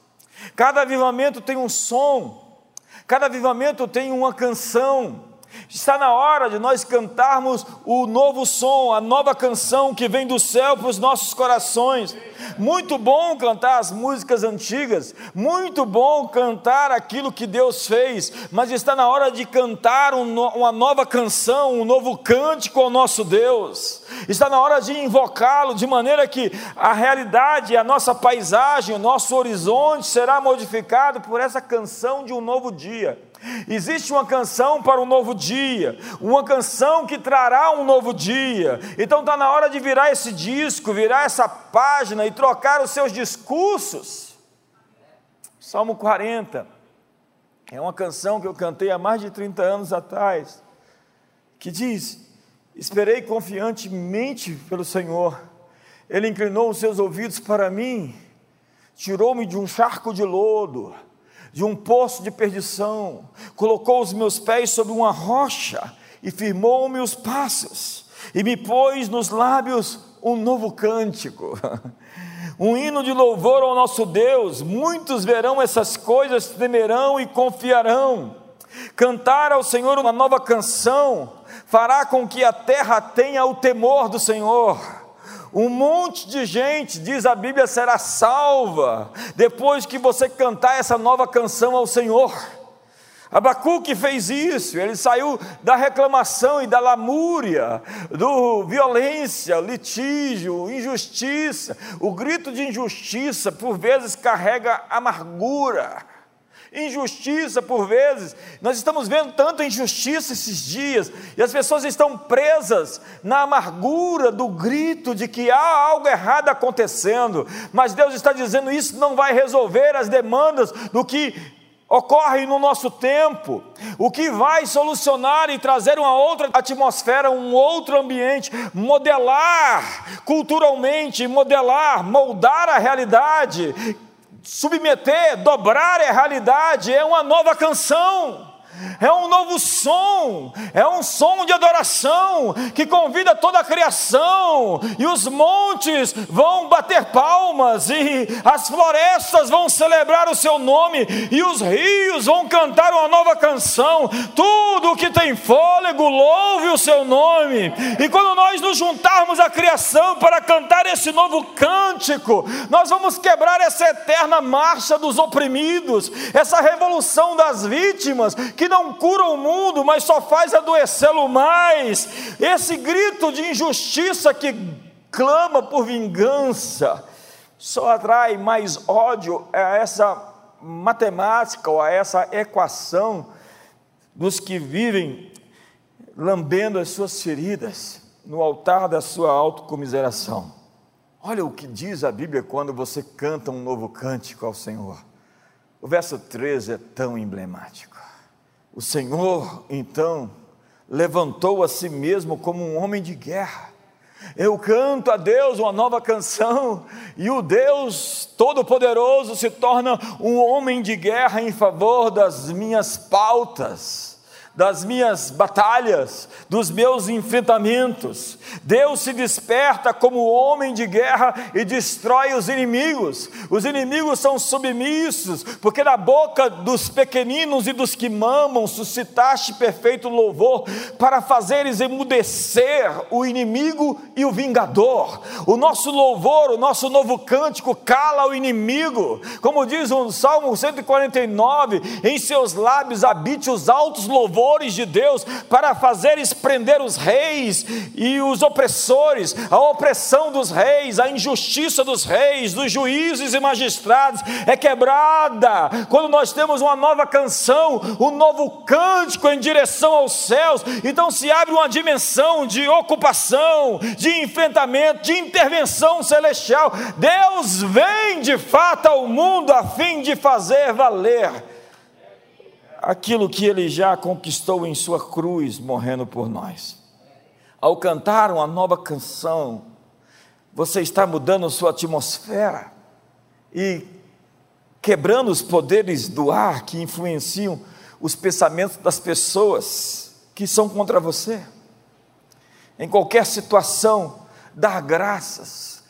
Cada 0.55 0.81
avivamento 0.81 1.39
tem 1.39 1.55
um 1.55 1.69
som, 1.69 2.57
cada 3.05 3.27
avivamento 3.27 3.87
tem 3.87 4.11
uma 4.11 4.33
canção. 4.33 5.26
Está 5.69 5.97
na 5.97 6.13
hora 6.13 6.49
de 6.49 6.59
nós 6.59 6.83
cantarmos 6.83 7.65
o 7.85 8.07
novo 8.07 8.45
som, 8.45 8.93
a 8.93 9.01
nova 9.01 9.35
canção 9.35 9.93
que 9.93 10.07
vem 10.07 10.25
do 10.25 10.39
céu 10.39 10.77
para 10.77 10.87
os 10.87 10.97
nossos 10.97 11.33
corações. 11.33 12.15
Muito 12.57 12.97
bom 12.97 13.35
cantar 13.37 13.79
as 13.79 13.91
músicas 13.91 14.43
antigas, 14.43 15.13
muito 15.33 15.85
bom 15.85 16.27
cantar 16.27 16.91
aquilo 16.91 17.31
que 17.31 17.45
Deus 17.45 17.85
fez, 17.85 18.31
mas 18.51 18.71
está 18.71 18.95
na 18.95 19.07
hora 19.07 19.29
de 19.29 19.45
cantar 19.45 20.13
uma 20.13 20.71
nova 20.71 21.05
canção, 21.05 21.73
um 21.73 21.85
novo 21.85 22.17
cântico 22.17 22.79
ao 22.79 22.89
nosso 22.89 23.23
Deus. 23.23 24.03
Está 24.29 24.49
na 24.49 24.59
hora 24.59 24.79
de 24.79 24.97
invocá-lo 24.97 25.75
de 25.75 25.85
maneira 25.85 26.27
que 26.27 26.51
a 26.75 26.93
realidade, 26.93 27.75
a 27.75 27.83
nossa 27.83 28.15
paisagem, 28.15 28.95
o 28.95 28.99
nosso 28.99 29.35
horizonte 29.35 30.07
será 30.07 30.39
modificado 30.39 31.21
por 31.21 31.41
essa 31.41 31.59
canção 31.59 32.23
de 32.23 32.31
um 32.31 32.41
novo 32.41 32.71
dia. 32.71 33.26
Existe 33.67 34.11
uma 34.11 34.25
canção 34.25 34.81
para 34.81 35.01
um 35.01 35.05
novo 35.05 35.33
dia, 35.33 35.97
uma 36.19 36.43
canção 36.43 37.05
que 37.05 37.17
trará 37.17 37.71
um 37.71 37.83
novo 37.83 38.13
dia. 38.13 38.79
Então 38.97 39.19
está 39.19 39.37
na 39.37 39.51
hora 39.51 39.69
de 39.69 39.79
virar 39.79 40.11
esse 40.11 40.31
disco, 40.31 40.93
virar 40.93 41.25
essa 41.25 41.47
página 41.47 42.25
e 42.25 42.31
trocar 42.31 42.81
os 42.81 42.91
seus 42.91 43.11
discursos. 43.11 44.35
Salmo 45.59 45.95
40 45.95 46.67
é 47.71 47.79
uma 47.79 47.93
canção 47.93 48.39
que 48.39 48.47
eu 48.47 48.53
cantei 48.53 48.89
há 48.89 48.97
mais 48.97 49.21
de 49.21 49.29
30 49.29 49.61
anos 49.61 49.93
atrás, 49.93 50.63
que 51.59 51.69
diz: 51.69 52.25
Esperei 52.75 53.21
confiantemente 53.21 54.53
pelo 54.69 54.85
Senhor, 54.85 55.39
Ele 56.09 56.29
inclinou 56.29 56.69
os 56.69 56.77
seus 56.77 56.99
ouvidos 56.99 57.39
para 57.39 57.69
mim, 57.69 58.15
tirou-me 58.95 59.45
de 59.45 59.57
um 59.57 59.67
charco 59.67 60.13
de 60.13 60.23
lodo 60.23 60.95
de 61.53 61.63
um 61.63 61.75
poço 61.75 62.23
de 62.23 62.31
perdição, 62.31 63.29
colocou 63.55 64.01
os 64.01 64.13
meus 64.13 64.39
pés 64.39 64.69
sobre 64.69 64.93
uma 64.93 65.11
rocha 65.11 65.93
e 66.21 66.31
firmou-me 66.31 66.99
os 66.99 67.15
passos, 67.15 68.05
e 68.33 68.43
me 68.43 68.57
pôs 68.57 69.09
nos 69.09 69.29
lábios 69.29 69.99
um 70.21 70.35
novo 70.35 70.71
cântico, 70.71 71.57
um 72.59 72.75
hino 72.75 73.03
de 73.03 73.13
louvor 73.13 73.63
ao 73.63 73.75
nosso 73.75 74.05
Deus. 74.05 74.61
Muitos 74.61 75.23
verão 75.23 75.61
essas 75.61 75.95
coisas, 75.95 76.47
temerão 76.47 77.19
e 77.19 77.25
confiarão. 77.27 78.35
Cantar 78.95 79.51
ao 79.51 79.63
Senhor 79.63 79.97
uma 79.97 80.11
nova 80.11 80.39
canção 80.39 81.33
fará 81.65 82.05
com 82.05 82.27
que 82.27 82.43
a 82.43 82.51
terra 82.51 82.99
tenha 82.99 83.45
o 83.45 83.55
temor 83.55 84.09
do 84.09 84.19
Senhor 84.19 85.06
um 85.53 85.69
monte 85.69 86.27
de 86.27 86.45
gente, 86.45 86.99
diz 86.99 87.25
a 87.25 87.35
Bíblia, 87.35 87.67
será 87.67 87.97
salva 87.97 89.11
depois 89.35 89.85
que 89.85 89.97
você 89.97 90.29
cantar 90.29 90.79
essa 90.79 90.97
nova 90.97 91.27
canção 91.27 91.75
ao 91.75 91.87
Senhor. 91.87 92.33
Abacuque 93.29 93.93
fez 93.93 94.29
isso, 94.29 94.79
ele 94.79 94.95
saiu 94.95 95.37
da 95.61 95.75
reclamação 95.75 96.61
e 96.61 96.67
da 96.67 96.79
lamúria, 96.79 97.81
do 98.09 98.63
violência, 98.63 99.59
litígio, 99.59 100.71
injustiça. 100.71 101.77
O 101.99 102.13
grito 102.13 102.53
de 102.53 102.63
injustiça 102.63 103.51
por 103.51 103.77
vezes 103.77 104.15
carrega 104.15 104.81
amargura. 104.89 106.16
Injustiça 106.73 107.61
por 107.61 107.87
vezes, 107.87 108.35
nós 108.61 108.77
estamos 108.77 109.07
vendo 109.07 109.31
tanta 109.31 109.63
injustiça 109.63 110.33
esses 110.33 110.65
dias, 110.65 111.11
e 111.37 111.41
as 111.41 111.51
pessoas 111.51 111.85
estão 111.85 112.17
presas 112.17 112.99
na 113.23 113.41
amargura 113.41 114.31
do 114.31 114.49
grito 114.49 115.15
de 115.15 115.27
que 115.27 115.49
há 115.49 115.77
algo 115.89 116.07
errado 116.07 116.49
acontecendo, 116.49 117.47
mas 117.71 117.93
Deus 117.93 118.13
está 118.13 118.33
dizendo: 118.33 118.71
isso 118.71 118.97
não 118.97 119.15
vai 119.15 119.33
resolver 119.33 119.95
as 119.95 120.09
demandas 120.09 120.71
do 120.91 121.05
que 121.05 121.33
ocorre 121.89 122.45
no 122.45 122.59
nosso 122.59 122.91
tempo, 122.91 123.63
o 123.97 124.11
que 124.11 124.29
vai 124.29 124.65
solucionar 124.65 125.49
e 125.49 125.57
trazer 125.57 125.97
uma 125.97 126.15
outra 126.17 126.49
atmosfera, 126.51 127.31
um 127.31 127.53
outro 127.53 127.97
ambiente, 127.97 128.51
modelar 128.73 130.21
culturalmente, 130.25 131.27
modelar, 131.27 132.03
moldar 132.03 132.67
a 132.67 132.77
realidade, 132.77 133.73
submeter, 134.47 135.35
dobrar 135.43 135.99
a 135.99 136.11
realidade, 136.11 136.93
é 136.93 137.03
uma 137.03 137.21
nova 137.21 137.53
canção 137.53 138.56
é 138.99 139.11
um 139.11 139.27
novo 139.27 139.59
som, 139.59 140.51
é 140.73 140.87
um 140.87 141.01
som 141.01 141.45
de 141.45 141.53
adoração 141.53 142.53
que 142.75 142.85
convida 142.85 143.35
toda 143.35 143.59
a 143.59 143.63
criação, 143.63 144.79
e 144.97 145.05
os 145.05 145.27
montes 145.27 146.13
vão 146.29 146.67
bater 146.69 147.05
palmas, 147.05 147.89
e 147.89 148.27
as 148.43 148.67
florestas 148.67 149.49
vão 149.49 149.69
celebrar 149.69 150.29
o 150.29 150.35
seu 150.35 150.59
nome, 150.59 151.05
e 151.31 151.43
os 151.43 151.61
rios 151.61 152.25
vão 152.25 152.47
cantar 152.47 152.93
uma 152.93 153.07
nova 153.07 153.35
canção. 153.35 154.09
Tudo 154.35 154.95
que 154.95 155.09
tem 155.09 155.35
fôlego, 155.35 156.07
louve 156.07 156.69
o 156.69 156.77
seu 156.77 157.05
nome. 157.05 157.73
E 157.99 158.09
quando 158.09 158.35
nós 158.35 158.61
nos 158.61 158.77
juntarmos 158.77 159.39
à 159.39 159.49
criação 159.49 160.17
para 160.17 160.41
cantar 160.41 160.85
esse 160.85 161.11
novo 161.11 161.43
cântico, 161.55 162.45
nós 162.69 162.89
vamos 162.89 163.17
quebrar 163.17 163.61
essa 163.61 163.89
eterna 163.89 164.41
marcha 164.41 164.97
dos 164.97 165.17
oprimidos, 165.17 166.11
essa 166.33 166.61
revolução 166.61 167.35
das 167.35 167.65
vítimas 167.65 168.35
que 168.35 168.66
não 168.67 168.93
cura 168.93 169.25
o 169.25 169.37
mundo, 169.37 169.83
mas 169.83 170.03
só 170.03 170.21
faz 170.21 170.53
adoecê-lo 170.53 171.27
mais. 171.27 172.39
Esse 172.39 172.77
grito 172.77 173.31
de 173.31 173.41
injustiça 173.41 174.33
que 174.33 174.55
clama 175.11 175.63
por 175.63 175.85
vingança 175.85 177.03
só 177.57 177.89
atrai 177.89 178.37
mais 178.37 178.87
ódio 178.87 179.47
a 179.51 179.77
essa 179.77 180.33
matemática 180.61 181.69
ou 181.69 181.81
a 181.81 181.89
essa 181.89 182.27
equação 182.31 183.27
dos 184.15 184.39
que 184.39 184.59
vivem 184.59 185.31
lambendo 186.15 186.79
as 186.79 186.89
suas 186.89 187.21
feridas 187.21 188.01
no 188.25 188.41
altar 188.41 188.87
da 188.87 189.01
sua 189.01 189.31
autocomiseração. 189.31 190.51
Olha 191.21 191.43
o 191.43 191.51
que 191.51 191.67
diz 191.67 192.03
a 192.03 192.11
Bíblia 192.11 192.41
quando 192.41 192.73
você 192.73 193.03
canta 193.03 193.51
um 193.51 193.61
novo 193.61 193.89
cântico 193.89 194.45
ao 194.45 194.53
Senhor. 194.53 194.97
O 195.81 195.87
verso 195.87 196.17
13 196.17 196.73
é 196.73 196.77
tão 196.77 197.17
emblemático. 197.17 197.96
O 198.77 198.81
Senhor, 198.81 199.63
então, 199.71 200.29
levantou 200.87 201.63
a 201.63 201.67
si 201.67 201.89
mesmo 201.89 202.37
como 202.37 202.63
um 202.63 202.77
homem 202.77 203.01
de 203.01 203.15
guerra. 203.15 203.73
Eu 204.35 204.55
canto 204.59 205.09
a 205.09 205.17
Deus 205.17 205.57
uma 205.57 205.71
nova 205.71 205.99
canção, 205.99 206.85
e 207.17 207.27
o 207.27 207.41
Deus 207.41 208.29
Todo-Poderoso 208.37 209.35
se 209.35 209.49
torna 209.49 209.99
um 210.19 210.37
homem 210.37 210.83
de 210.83 210.95
guerra 210.95 211.41
em 211.41 211.51
favor 211.51 212.11
das 212.11 212.51
minhas 212.51 212.95
pautas 212.97 214.16
das 214.57 214.83
minhas 214.83 215.29
batalhas, 215.29 216.27
dos 216.49 216.71
meus 216.71 217.07
enfrentamentos. 217.07 218.39
Deus 218.63 219.01
se 219.01 219.13
desperta 219.13 219.93
como 219.93 220.25
homem 220.25 220.73
de 220.73 220.87
guerra 220.87 221.51
e 221.53 221.63
destrói 221.63 222.33
os 222.33 222.49
inimigos. 222.49 223.29
Os 223.51 223.65
inimigos 223.65 224.19
são 224.19 224.39
submissos, 224.39 225.43
porque 225.61 225.83
na 225.83 225.95
boca 225.95 226.49
dos 226.49 226.89
pequeninos 226.89 227.67
e 227.67 227.71
dos 227.71 227.93
que 227.93 228.09
mamam 228.09 228.65
suscitaste 228.65 229.53
perfeito 229.53 230.09
louvor 230.09 230.63
para 230.97 231.21
fazeres 231.21 231.79
emudecer 231.79 232.89
o 233.11 233.27
inimigo 233.27 234.01
e 234.15 234.25
o 234.25 234.31
vingador. 234.31 235.21
O 235.45 235.55
nosso 235.55 235.91
louvor, 235.91 236.49
o 236.49 236.57
nosso 236.57 236.89
novo 236.89 237.19
cântico 237.19 237.75
cala 237.75 238.27
o 238.27 238.33
inimigo. 238.33 239.21
Como 239.39 239.67
diz 239.67 239.91
o 239.91 240.11
Salmo 240.11 240.57
149, 240.57 241.79
em 242.03 242.17
seus 242.17 242.55
lábios 242.55 243.03
habite 243.03 243.51
os 243.51 243.69
altos 243.69 244.07
louvores 244.07 244.46
louvores 244.47 244.73
de 244.73 244.85
Deus 244.85 245.25
para 245.49 245.75
fazeres 245.75 246.33
prender 246.33 246.81
os 246.81 246.95
reis 246.95 247.65
e 247.95 248.21
os 248.21 248.41
opressores, 248.41 249.35
a 249.51 249.59
opressão 249.59 250.31
dos 250.31 250.49
reis, 250.49 250.99
a 250.99 251.09
injustiça 251.09 251.83
dos 251.83 252.05
reis, 252.05 252.53
dos 252.53 252.71
juízes 252.71 253.33
e 253.33 253.39
magistrados 253.39 254.21
é 254.45 254.55
quebrada 254.55 255.69
quando 255.89 256.07
nós 256.07 256.31
temos 256.31 256.61
uma 256.61 256.75
nova 256.75 257.05
canção, 257.05 257.81
um 257.99 258.11
novo 258.11 258.63
cântico 258.65 259.27
em 259.27 259.39
direção 259.39 259.93
aos 259.93 260.13
céus. 260.13 260.63
Então 260.83 261.11
se 261.11 261.29
abre 261.29 261.53
uma 261.53 261.67
dimensão 261.67 262.47
de 262.47 262.67
ocupação, 262.67 263.79
de 263.97 264.09
enfrentamento, 264.21 265.03
de 265.03 265.13
intervenção 265.13 266.01
celestial. 266.01 266.71
Deus 266.97 267.61
vem 267.63 268.21
de 268.21 268.37
fato 268.37 268.87
ao 268.87 269.07
mundo 269.07 269.51
a 269.51 269.63
fim 269.63 270.01
de 270.01 270.15
fazer 270.15 270.71
valer 270.73 271.56
aquilo 272.81 273.29
que 273.29 273.45
ele 273.45 273.69
já 273.69 273.95
conquistou 273.97 274.65
em 274.65 274.75
sua 274.75 274.99
cruz, 275.09 275.59
morrendo 275.59 276.05
por 276.05 276.29
nós. 276.29 276.77
Ao 277.59 277.77
cantar 277.77 278.31
uma 278.31 278.45
nova 278.45 278.77
canção, 278.77 279.63
você 280.53 280.81
está 280.81 281.05
mudando 281.05 281.49
sua 281.49 281.71
atmosfera 281.71 282.71
e 283.53 283.85
quebrando 284.81 285.29
os 285.29 285.41
poderes 285.41 286.07
do 286.07 286.31
ar 286.31 286.65
que 286.65 286.81
influenciam 286.81 287.59
os 287.99 288.15
pensamentos 288.15 288.77
das 288.77 288.99
pessoas 288.99 290.15
que 290.33 290.45
são 290.45 290.69
contra 290.69 290.99
você. 290.99 291.43
Em 292.77 292.87
qualquer 292.87 293.25
situação, 293.25 294.19
dar 294.53 294.81
graças, 294.81 295.83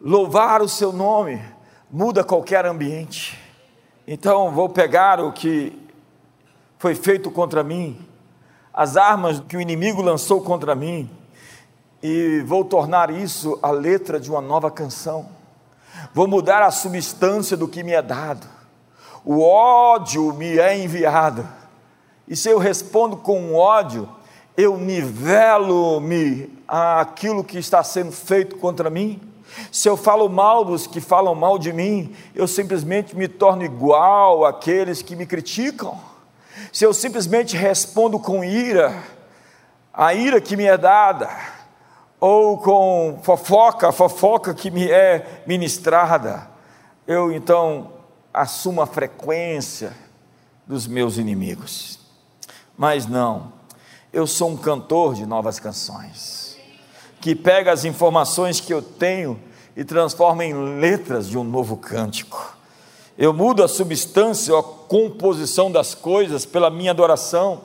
louvar 0.00 0.60
o 0.60 0.68
seu 0.68 0.92
nome, 0.92 1.42
muda 1.90 2.22
qualquer 2.22 2.66
ambiente. 2.66 3.40
Então, 4.06 4.52
vou 4.52 4.68
pegar 4.68 5.18
o 5.18 5.32
que 5.32 5.85
foi 6.78 6.94
feito 6.94 7.30
contra 7.30 7.62
mim, 7.62 7.98
as 8.72 8.96
armas 8.96 9.40
que 9.40 9.56
o 9.56 9.60
inimigo 9.60 10.02
lançou 10.02 10.42
contra 10.42 10.74
mim, 10.74 11.10
e 12.02 12.42
vou 12.46 12.64
tornar 12.64 13.10
isso 13.10 13.58
a 13.62 13.70
letra 13.70 14.20
de 14.20 14.30
uma 14.30 14.40
nova 14.40 14.70
canção. 14.70 15.28
Vou 16.12 16.28
mudar 16.28 16.62
a 16.62 16.70
substância 16.70 17.56
do 17.56 17.66
que 17.66 17.82
me 17.82 17.92
é 17.92 18.02
dado. 18.02 18.46
O 19.24 19.40
ódio 19.40 20.32
me 20.34 20.58
é 20.58 20.78
enviado. 20.78 21.48
E 22.28 22.36
se 22.36 22.50
eu 22.50 22.58
respondo 22.58 23.16
com 23.16 23.54
ódio, 23.54 24.08
eu 24.56 24.76
nivelo-me 24.76 26.52
àquilo 26.68 27.42
que 27.42 27.58
está 27.58 27.82
sendo 27.82 28.12
feito 28.12 28.56
contra 28.56 28.90
mim. 28.90 29.20
Se 29.72 29.88
eu 29.88 29.96
falo 29.96 30.28
mal 30.28 30.64
dos 30.64 30.86
que 30.86 31.00
falam 31.00 31.34
mal 31.34 31.58
de 31.58 31.72
mim, 31.72 32.14
eu 32.34 32.46
simplesmente 32.46 33.16
me 33.16 33.26
torno 33.26 33.64
igual 33.64 34.44
àqueles 34.44 35.00
que 35.00 35.16
me 35.16 35.24
criticam 35.24 35.98
se 36.76 36.84
eu 36.84 36.92
simplesmente 36.92 37.56
respondo 37.56 38.18
com 38.18 38.44
ira, 38.44 39.02
a 39.94 40.12
ira 40.12 40.42
que 40.42 40.58
me 40.58 40.64
é 40.64 40.76
dada, 40.76 41.30
ou 42.20 42.58
com 42.58 43.18
fofoca, 43.22 43.88
a 43.88 43.92
fofoca 43.92 44.52
que 44.52 44.70
me 44.70 44.86
é 44.90 45.42
ministrada, 45.46 46.50
eu 47.06 47.32
então 47.32 47.94
assumo 48.30 48.82
a 48.82 48.86
frequência 48.86 49.90
dos 50.66 50.86
meus 50.86 51.16
inimigos. 51.16 51.98
Mas 52.76 53.06
não, 53.06 53.54
eu 54.12 54.26
sou 54.26 54.50
um 54.50 54.56
cantor 54.58 55.14
de 55.14 55.24
novas 55.24 55.58
canções, 55.58 56.58
que 57.22 57.34
pega 57.34 57.72
as 57.72 57.86
informações 57.86 58.60
que 58.60 58.74
eu 58.74 58.82
tenho 58.82 59.40
e 59.74 59.82
transforma 59.82 60.44
em 60.44 60.52
letras 60.78 61.26
de 61.26 61.38
um 61.38 61.44
novo 61.44 61.78
cântico 61.78 62.55
eu 63.18 63.32
mudo 63.32 63.62
a 63.64 63.68
substância, 63.68 64.56
a 64.58 64.62
composição 64.62 65.72
das 65.72 65.94
coisas 65.94 66.44
pela 66.44 66.70
minha 66.70 66.90
adoração. 66.90 67.62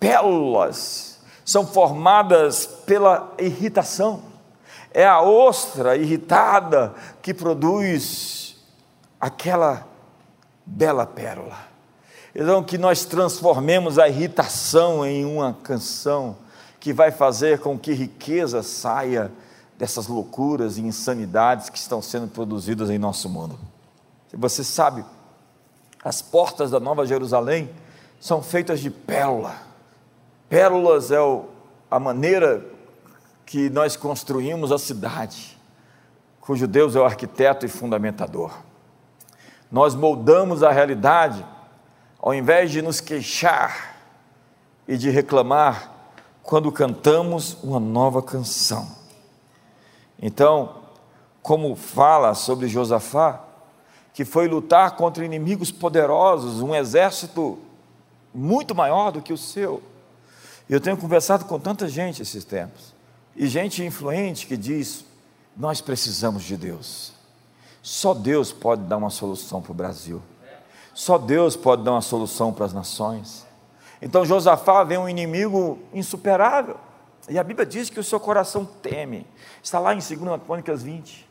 Pérolas 0.00 1.20
são 1.44 1.64
formadas 1.64 2.66
pela 2.84 3.32
irritação. 3.38 4.22
É 4.92 5.06
a 5.06 5.22
ostra 5.22 5.96
irritada 5.96 6.94
que 7.22 7.32
produz 7.32 8.56
aquela 9.20 9.86
bela 10.64 11.06
pérola. 11.06 11.56
Então, 12.34 12.62
que 12.62 12.76
nós 12.76 13.04
transformemos 13.04 13.98
a 13.98 14.08
irritação 14.08 15.06
em 15.06 15.24
uma 15.24 15.54
canção 15.62 16.36
que 16.80 16.92
vai 16.92 17.12
fazer 17.12 17.60
com 17.60 17.78
que 17.78 17.92
riqueza 17.92 18.62
saia 18.62 19.30
dessas 19.78 20.08
loucuras 20.08 20.76
e 20.76 20.82
insanidades 20.82 21.70
que 21.70 21.78
estão 21.78 22.02
sendo 22.02 22.28
produzidas 22.28 22.90
em 22.90 22.98
nosso 22.98 23.28
mundo. 23.28 23.58
Você 24.36 24.62
sabe, 24.62 25.04
as 26.04 26.20
portas 26.20 26.70
da 26.70 26.78
Nova 26.78 27.06
Jerusalém 27.06 27.70
são 28.20 28.42
feitas 28.42 28.80
de 28.80 28.90
pérola. 28.90 29.56
Pérolas 30.48 31.10
é 31.10 31.20
o, 31.20 31.46
a 31.90 31.98
maneira 31.98 32.64
que 33.46 33.70
nós 33.70 33.96
construímos 33.96 34.70
a 34.70 34.78
cidade, 34.78 35.58
cujo 36.40 36.66
Deus 36.66 36.94
é 36.94 37.00
o 37.00 37.04
arquiteto 37.04 37.64
e 37.64 37.68
fundamentador. 37.68 38.52
Nós 39.72 39.94
moldamos 39.94 40.62
a 40.62 40.70
realidade, 40.70 41.44
ao 42.18 42.34
invés 42.34 42.70
de 42.70 42.82
nos 42.82 43.00
queixar 43.00 43.96
e 44.86 44.96
de 44.96 45.10
reclamar, 45.10 45.92
quando 46.42 46.70
cantamos 46.70 47.56
uma 47.64 47.80
nova 47.80 48.22
canção. 48.22 48.88
Então, 50.20 50.82
como 51.42 51.74
fala 51.74 52.34
sobre 52.34 52.68
Josafá, 52.68 53.45
que 54.16 54.24
foi 54.24 54.48
lutar 54.48 54.96
contra 54.96 55.26
inimigos 55.26 55.70
poderosos, 55.70 56.62
um 56.62 56.74
exército 56.74 57.58
muito 58.34 58.74
maior 58.74 59.12
do 59.12 59.20
que 59.20 59.30
o 59.30 59.36
seu. 59.36 59.82
Eu 60.70 60.80
tenho 60.80 60.96
conversado 60.96 61.44
com 61.44 61.60
tanta 61.60 61.86
gente 61.86 62.22
esses 62.22 62.42
tempos, 62.42 62.94
e 63.36 63.46
gente 63.46 63.84
influente 63.84 64.46
que 64.46 64.56
diz: 64.56 65.04
nós 65.54 65.82
precisamos 65.82 66.44
de 66.44 66.56
Deus. 66.56 67.12
Só 67.82 68.14
Deus 68.14 68.52
pode 68.52 68.84
dar 68.84 68.96
uma 68.96 69.10
solução 69.10 69.60
para 69.60 69.72
o 69.72 69.74
Brasil. 69.74 70.22
Só 70.94 71.18
Deus 71.18 71.54
pode 71.54 71.82
dar 71.82 71.92
uma 71.92 72.00
solução 72.00 72.54
para 72.54 72.64
as 72.64 72.72
nações. 72.72 73.46
Então 74.00 74.24
Josafá 74.24 74.82
vê 74.82 74.96
um 74.96 75.06
inimigo 75.06 75.78
insuperável. 75.92 76.78
E 77.28 77.38
a 77.38 77.44
Bíblia 77.44 77.66
diz 77.66 77.90
que 77.90 78.00
o 78.00 78.04
seu 78.04 78.18
coração 78.18 78.64
teme. 78.64 79.26
Está 79.62 79.78
lá 79.78 79.92
em 79.92 79.98
2 79.98 80.40
Crônicas 80.46 80.82
20. 80.82 81.25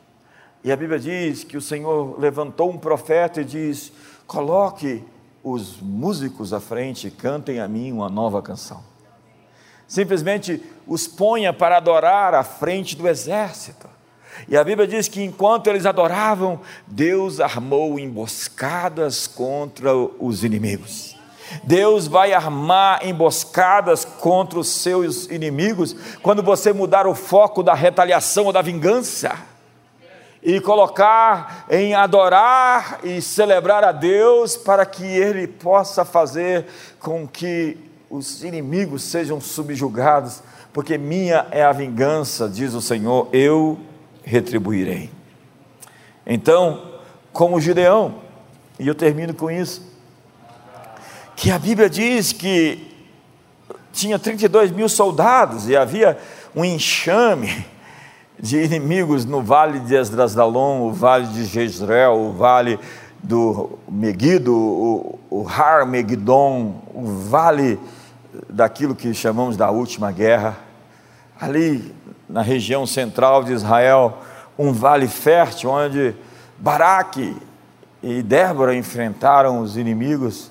E 0.66 0.72
a 0.72 0.76
Bíblia 0.76 0.98
diz 0.98 1.44
que 1.44 1.56
o 1.56 1.60
Senhor 1.60 2.18
levantou 2.18 2.68
um 2.68 2.76
profeta 2.76 3.40
e 3.40 3.44
diz: 3.44 3.92
coloque 4.26 5.04
os 5.40 5.80
músicos 5.80 6.52
à 6.52 6.58
frente, 6.58 7.08
cantem 7.08 7.60
a 7.60 7.68
mim 7.68 7.92
uma 7.92 8.08
nova 8.08 8.42
canção. 8.42 8.82
Simplesmente 9.86 10.60
os 10.84 11.06
ponha 11.06 11.52
para 11.52 11.76
adorar 11.76 12.34
à 12.34 12.42
frente 12.42 12.96
do 12.96 13.06
exército. 13.06 13.86
E 14.48 14.56
a 14.56 14.64
Bíblia 14.64 14.88
diz 14.88 15.06
que 15.06 15.22
enquanto 15.22 15.68
eles 15.68 15.86
adoravam, 15.86 16.60
Deus 16.84 17.38
armou 17.38 17.96
emboscadas 17.96 19.28
contra 19.28 19.94
os 19.94 20.42
inimigos. 20.42 21.14
Deus 21.62 22.08
vai 22.08 22.32
armar 22.32 23.06
emboscadas 23.06 24.04
contra 24.04 24.58
os 24.58 24.66
seus 24.66 25.26
inimigos 25.26 25.94
quando 26.24 26.42
você 26.42 26.72
mudar 26.72 27.06
o 27.06 27.14
foco 27.14 27.62
da 27.62 27.72
retaliação 27.72 28.46
ou 28.46 28.52
da 28.52 28.62
vingança 28.62 29.54
e 30.42 30.60
colocar 30.60 31.66
em 31.70 31.94
adorar 31.94 33.00
e 33.02 33.20
celebrar 33.20 33.82
a 33.84 33.92
Deus 33.92 34.56
para 34.56 34.86
que 34.86 35.04
Ele 35.04 35.46
possa 35.46 36.04
fazer 36.04 36.66
com 37.00 37.26
que 37.26 37.76
os 38.08 38.44
inimigos 38.44 39.02
sejam 39.02 39.40
subjugados, 39.40 40.42
porque 40.72 40.96
minha 40.96 41.46
é 41.50 41.64
a 41.64 41.72
vingança, 41.72 42.48
diz 42.48 42.74
o 42.74 42.80
Senhor, 42.80 43.28
eu 43.32 43.78
retribuirei. 44.22 45.10
Então, 46.26 47.00
como 47.32 47.60
Gideão, 47.60 48.16
e 48.78 48.86
eu 48.86 48.94
termino 48.94 49.34
com 49.34 49.50
isso, 49.50 49.82
que 51.34 51.50
a 51.50 51.58
Bíblia 51.58 51.88
diz 51.90 52.32
que 52.32 52.94
tinha 53.92 54.18
32 54.18 54.70
mil 54.70 54.88
soldados 54.88 55.68
e 55.68 55.76
havia 55.76 56.18
um 56.54 56.64
enxame 56.64 57.66
de 58.38 58.62
inimigos 58.62 59.24
no 59.24 59.42
vale 59.42 59.80
de 59.80 59.94
Esdrasdalon, 59.94 60.82
o 60.82 60.92
vale 60.92 61.26
de 61.28 61.44
Jezreel, 61.44 62.14
o 62.18 62.32
vale 62.32 62.78
do 63.22 63.78
Megido, 63.88 64.54
o, 64.54 65.18
o 65.30 65.48
Har 65.48 65.86
Megidon, 65.86 66.82
o 66.94 67.04
vale 67.04 67.80
daquilo 68.48 68.94
que 68.94 69.12
chamamos 69.14 69.56
da 69.56 69.70
última 69.70 70.12
guerra. 70.12 70.56
Ali 71.40 71.94
na 72.28 72.42
região 72.42 72.86
central 72.86 73.42
de 73.42 73.52
Israel, 73.52 74.18
um 74.58 74.72
vale 74.72 75.08
fértil 75.08 75.70
onde 75.70 76.14
Baraque 76.58 77.36
e 78.02 78.22
Débora 78.22 78.74
enfrentaram 78.74 79.60
os 79.60 79.76
inimigos, 79.76 80.50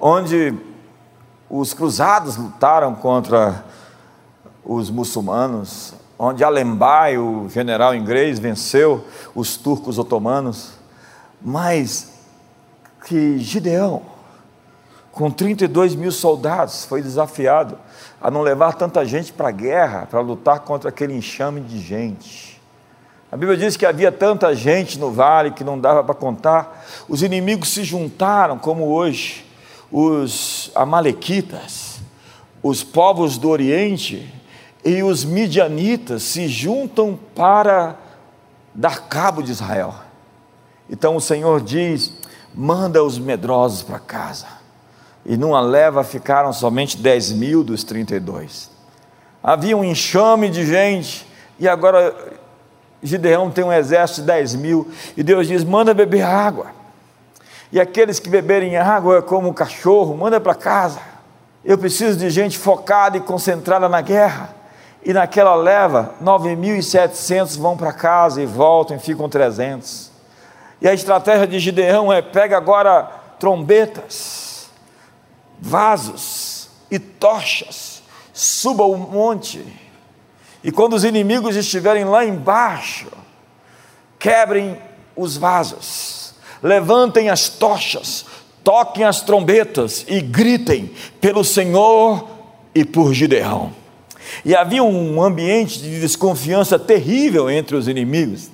onde 0.00 0.54
os 1.48 1.72
cruzados 1.72 2.36
lutaram 2.36 2.94
contra 2.94 3.64
os 4.64 4.90
muçulmanos, 4.90 5.94
onde 6.18 6.42
Alembai, 6.42 7.18
o 7.18 7.48
general 7.48 7.94
inglês, 7.94 8.38
venceu 8.38 9.04
os 9.34 9.56
turcos 9.56 9.98
otomanos, 9.98 10.72
mas 11.40 12.12
que 13.04 13.38
Gideão, 13.38 14.02
com 15.12 15.30
32 15.30 15.94
mil 15.94 16.12
soldados, 16.12 16.84
foi 16.84 17.02
desafiado 17.02 17.78
a 18.20 18.30
não 18.30 18.42
levar 18.42 18.74
tanta 18.74 19.04
gente 19.04 19.32
para 19.32 19.48
a 19.48 19.52
guerra, 19.52 20.06
para 20.10 20.20
lutar 20.20 20.60
contra 20.60 20.88
aquele 20.88 21.14
enxame 21.14 21.60
de 21.60 21.78
gente. 21.78 22.60
A 23.30 23.36
Bíblia 23.36 23.58
diz 23.58 23.76
que 23.76 23.84
havia 23.84 24.12
tanta 24.12 24.54
gente 24.54 24.98
no 24.98 25.10
vale 25.10 25.50
que 25.50 25.64
não 25.64 25.78
dava 25.78 26.02
para 26.02 26.14
contar. 26.14 26.84
Os 27.08 27.22
inimigos 27.22 27.70
se 27.70 27.84
juntaram, 27.84 28.58
como 28.58 28.86
hoje, 28.86 29.44
os 29.90 30.70
Amalequitas, 30.74 32.00
os 32.62 32.82
povos 32.82 33.36
do 33.36 33.48
Oriente, 33.50 34.32
e 34.86 35.02
os 35.02 35.24
midianitas 35.24 36.22
se 36.22 36.46
juntam 36.46 37.18
para 37.34 37.96
dar 38.72 39.08
cabo 39.08 39.42
de 39.42 39.50
Israel. 39.50 39.92
Então 40.88 41.16
o 41.16 41.20
Senhor 41.20 41.60
diz: 41.60 42.12
manda 42.54 43.02
os 43.02 43.18
medrosos 43.18 43.82
para 43.82 43.98
casa. 43.98 44.46
E 45.24 45.36
numa 45.36 45.60
leva 45.60 46.04
ficaram 46.04 46.52
somente 46.52 46.96
10 46.98 47.32
mil 47.32 47.64
dos 47.64 47.82
32. 47.82 48.70
Havia 49.42 49.76
um 49.76 49.82
enxame 49.82 50.48
de 50.48 50.64
gente, 50.64 51.26
e 51.58 51.68
agora 51.68 52.14
Gideão 53.02 53.50
tem 53.50 53.64
um 53.64 53.72
exército 53.72 54.20
de 54.20 54.28
10 54.28 54.54
mil, 54.54 54.88
e 55.16 55.22
Deus 55.24 55.48
diz: 55.48 55.64
manda 55.64 55.92
beber 55.92 56.22
água. 56.22 56.66
E 57.72 57.80
aqueles 57.80 58.20
que 58.20 58.28
beberem 58.28 58.76
água 58.76 59.20
como 59.20 59.48
um 59.48 59.52
cachorro, 59.52 60.16
manda 60.16 60.40
para 60.40 60.54
casa. 60.54 61.00
Eu 61.64 61.76
preciso 61.76 62.16
de 62.16 62.30
gente 62.30 62.56
focada 62.56 63.16
e 63.16 63.20
concentrada 63.20 63.88
na 63.88 64.00
guerra 64.00 64.55
e 65.06 65.12
naquela 65.12 65.54
leva, 65.54 66.16
9.700 66.20 67.56
vão 67.60 67.76
para 67.76 67.92
casa 67.92 68.42
e 68.42 68.46
voltam 68.46 68.96
e 68.96 68.98
ficam 68.98 69.28
300. 69.28 70.10
E 70.80 70.88
a 70.88 70.92
estratégia 70.92 71.46
de 71.46 71.60
Gideão 71.60 72.12
é: 72.12 72.20
pega 72.20 72.56
agora 72.56 73.04
trombetas, 73.38 74.68
vasos 75.60 76.68
e 76.90 76.98
tochas, 76.98 78.02
suba 78.34 78.82
o 78.82 78.96
monte, 78.96 79.64
e 80.64 80.72
quando 80.72 80.94
os 80.94 81.04
inimigos 81.04 81.54
estiverem 81.54 82.04
lá 82.04 82.24
embaixo, 82.24 83.06
quebrem 84.18 84.76
os 85.14 85.36
vasos, 85.36 86.34
levantem 86.60 87.30
as 87.30 87.48
tochas, 87.48 88.26
toquem 88.64 89.04
as 89.04 89.20
trombetas 89.20 90.04
e 90.08 90.20
gritem 90.20 90.92
pelo 91.20 91.44
Senhor 91.44 92.28
e 92.74 92.84
por 92.84 93.14
Gideão. 93.14 93.85
E 94.44 94.54
havia 94.54 94.82
um 94.82 95.22
ambiente 95.22 95.80
de 95.80 96.00
desconfiança 96.00 96.78
terrível 96.78 97.50
entre 97.50 97.76
os 97.76 97.88
inimigos. 97.88 98.50